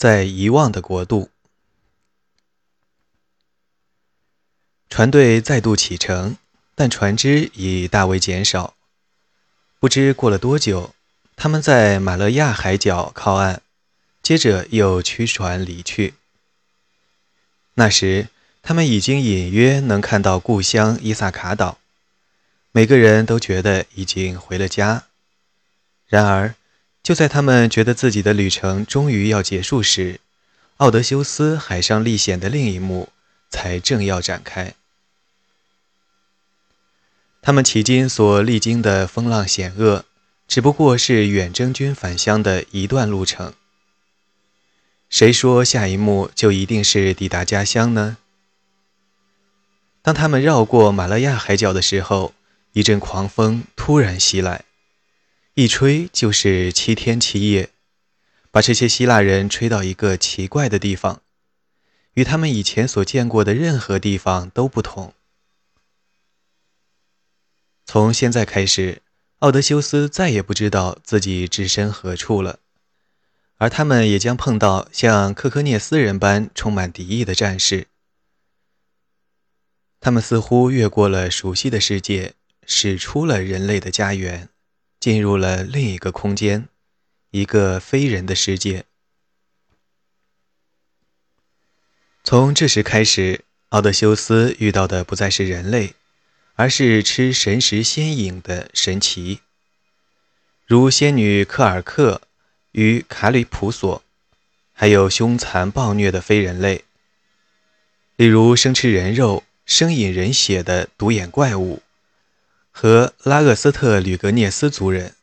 [0.00, 1.28] 在遗忘的国度，
[4.88, 6.38] 船队再度启程，
[6.74, 8.74] 但船只已大为减少。
[9.78, 10.94] 不知过了多久，
[11.36, 13.60] 他们在马勒亚海角靠岸，
[14.22, 16.14] 接着又驱船离去。
[17.74, 18.28] 那时，
[18.62, 21.76] 他们已经隐约能看到故乡伊萨卡岛，
[22.72, 25.04] 每个人都觉得已经回了家。
[26.06, 26.54] 然而，
[27.02, 30.20] 就在他们觉得自己的旅程终于要结束时，
[30.76, 33.08] 奥德修斯海上历险的另一幕
[33.48, 34.74] 才正要展开。
[37.42, 40.04] 他们迄今所历经的风浪险恶，
[40.46, 43.54] 只不过是远征军返乡的一段路程。
[45.08, 48.18] 谁说下一幕就一定是抵达家乡呢？
[50.02, 52.34] 当他们绕过马勒亚海角的时候，
[52.72, 54.64] 一阵狂风突然袭来。
[55.60, 57.68] 一吹就是七天七夜，
[58.50, 61.20] 把这些希腊人吹到一个奇怪的地方，
[62.14, 65.12] 与他们以前所见过的任何地方都不同。
[67.84, 69.02] 从现在开始，
[69.40, 72.60] 奥德修斯再也不知道自己置身何处了，
[73.56, 77.88] 而他们也将碰到像科科涅斯人般充满敌意的战士。
[80.00, 82.32] 他们似乎越过了熟悉的世界，
[82.64, 84.48] 驶出了人类的家园。
[85.00, 86.68] 进入了另一个空间，
[87.30, 88.84] 一个非人的世界。
[92.22, 95.94] 从这时开始，奥德修斯遇到的不再是人类，
[96.54, 99.40] 而是吃神食仙影的神奇，
[100.66, 102.20] 如仙女科尔克
[102.72, 104.04] 与卡里普索，
[104.74, 106.84] 还有凶残暴虐的非人类，
[108.16, 111.82] 例如生吃人肉、生饮人血的独眼怪物。
[112.70, 115.14] 和拉厄斯特吕格涅斯族人，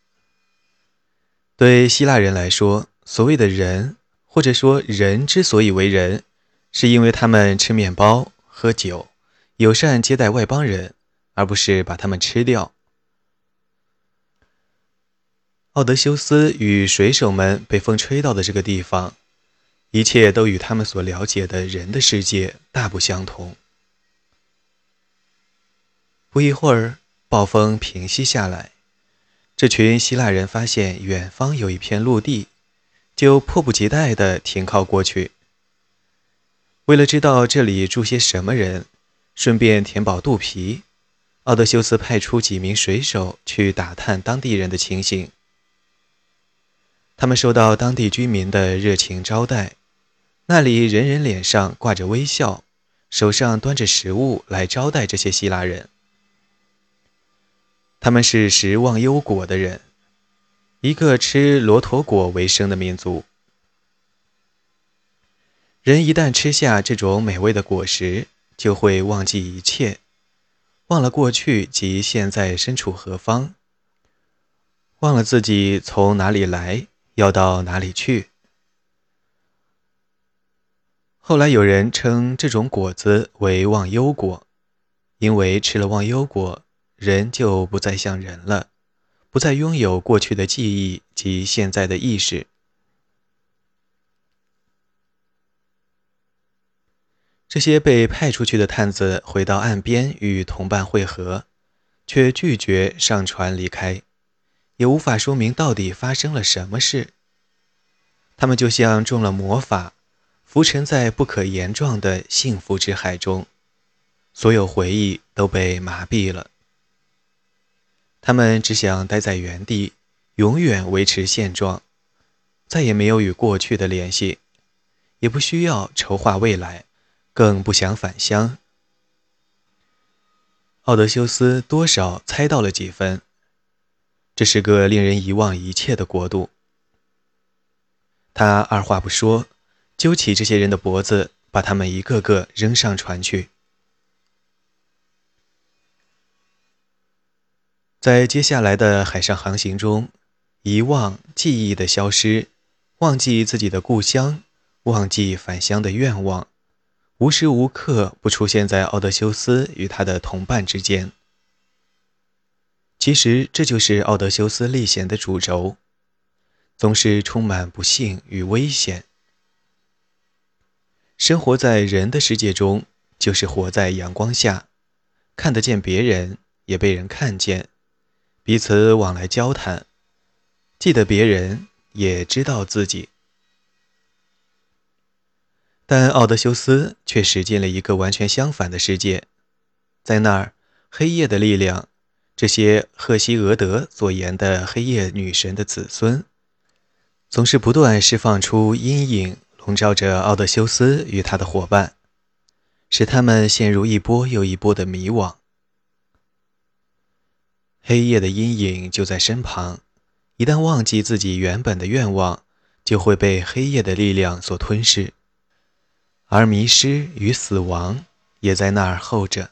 [1.56, 3.95] 对希腊人来说，所谓的人，
[4.26, 6.23] 或者说人之所以为人，
[6.72, 9.08] 是因为他们吃面包、喝酒，
[9.56, 10.94] 友善接待外邦人，
[11.34, 12.74] 而不是把他们吃掉。
[15.72, 19.16] 奥德修斯与水手们被风吹到的这个地方，
[19.91, 23.56] 一切都与他们所了解的人的世界大不相同。
[26.29, 27.00] 不一会儿。
[27.30, 28.72] 暴风平息下来，
[29.56, 32.48] 这群希腊人发现远方有一片陆地，
[33.16, 35.32] 就迫不及待地停靠过去。
[36.86, 38.86] 为了知道这里住些什么人，
[39.36, 40.84] 顺便填饱肚皮，
[41.44, 45.30] 奥德修斯派出几名水手去打探当地人的情形。
[47.18, 49.74] 他们受到当地居民的热情招待，
[50.46, 52.64] 那里人人脸上挂着微笑，
[53.09, 55.90] 手上端着食物来招待这些希腊人。
[58.07, 59.81] 他们是食忘忧果的人，
[60.79, 63.25] 一个吃罗陀果为生的民族。
[65.81, 70.00] 人一旦吃下这种美味的果实，就会忘记一切，
[70.85, 73.56] 忘了过去及现在身处何方，
[75.00, 78.29] 忘了自己从哪里来，要到哪里去。
[81.17, 84.47] 后来有人称这种果子为忘忧果，
[85.17, 86.63] 因为吃了忘忧果。
[86.97, 88.69] 人就不再像人了，
[89.30, 92.47] 不再拥有过去的记忆及现在的意识。
[97.47, 101.46] 这些被派出去的探子回到岸边与同伴会合，
[102.08, 104.02] 却拒绝上船离开，
[104.78, 107.14] 也无法说明到底发生了什么事。
[108.35, 109.94] 他们就像中了魔法，
[110.44, 113.46] 浮沉在不可言状的幸福之海中，
[114.34, 116.50] 所有回忆都被麻痹了。
[118.28, 119.94] 他们只想待在原地，
[120.36, 121.82] 永远维持现状，
[122.68, 124.40] 再也没有与过去的联系，
[125.20, 126.84] 也不需要筹划未来，
[127.32, 128.58] 更不想返乡。
[130.82, 133.22] 奥德修斯多少猜到了几分，
[134.36, 136.50] 这是个令人遗忘一切的国度。
[138.34, 139.46] 他二话不说，
[139.96, 143.47] 揪起这些人的脖子，把他们一个个扔上船去。
[148.08, 150.08] 在接下来的海上航行中，
[150.62, 152.48] 遗忘记忆的消失，
[153.00, 154.42] 忘记自己的故乡，
[154.84, 156.48] 忘记返乡的愿望，
[157.18, 161.12] 无时无刻不出现在奥德修斯与他的同伴之间。
[162.98, 165.76] 其实，这就是奥德修斯历险的主轴，
[166.78, 169.04] 总是充满不幸与危险。
[171.18, 172.86] 生活在人的世界中，
[173.20, 174.70] 就是活在阳光下，
[175.36, 177.68] 看得见别人，也被人看见。
[178.47, 179.85] 彼此往来交谈，
[180.79, 183.09] 记得别人，也知道自己。
[185.85, 189.23] 但奥德修斯却驶进了一个完全相反的世界，
[190.02, 190.53] 在那儿，
[190.90, 191.90] 黑夜的力量，
[192.38, 196.23] 这些赫西俄德所言的黑夜女神的子孙，
[197.29, 201.97] 总是不断释放出阴影，笼罩着奥德修斯与他的伙伴，
[202.90, 205.35] 使他们陷入一波又一波的迷惘。
[207.89, 209.79] 黑夜的阴影就在身旁，
[210.35, 212.43] 一旦忘记自己原本的愿望，
[212.84, 215.13] 就会被黑夜的力量所吞噬。
[216.25, 218.03] 而迷失与死亡
[218.41, 219.51] 也在那儿候着。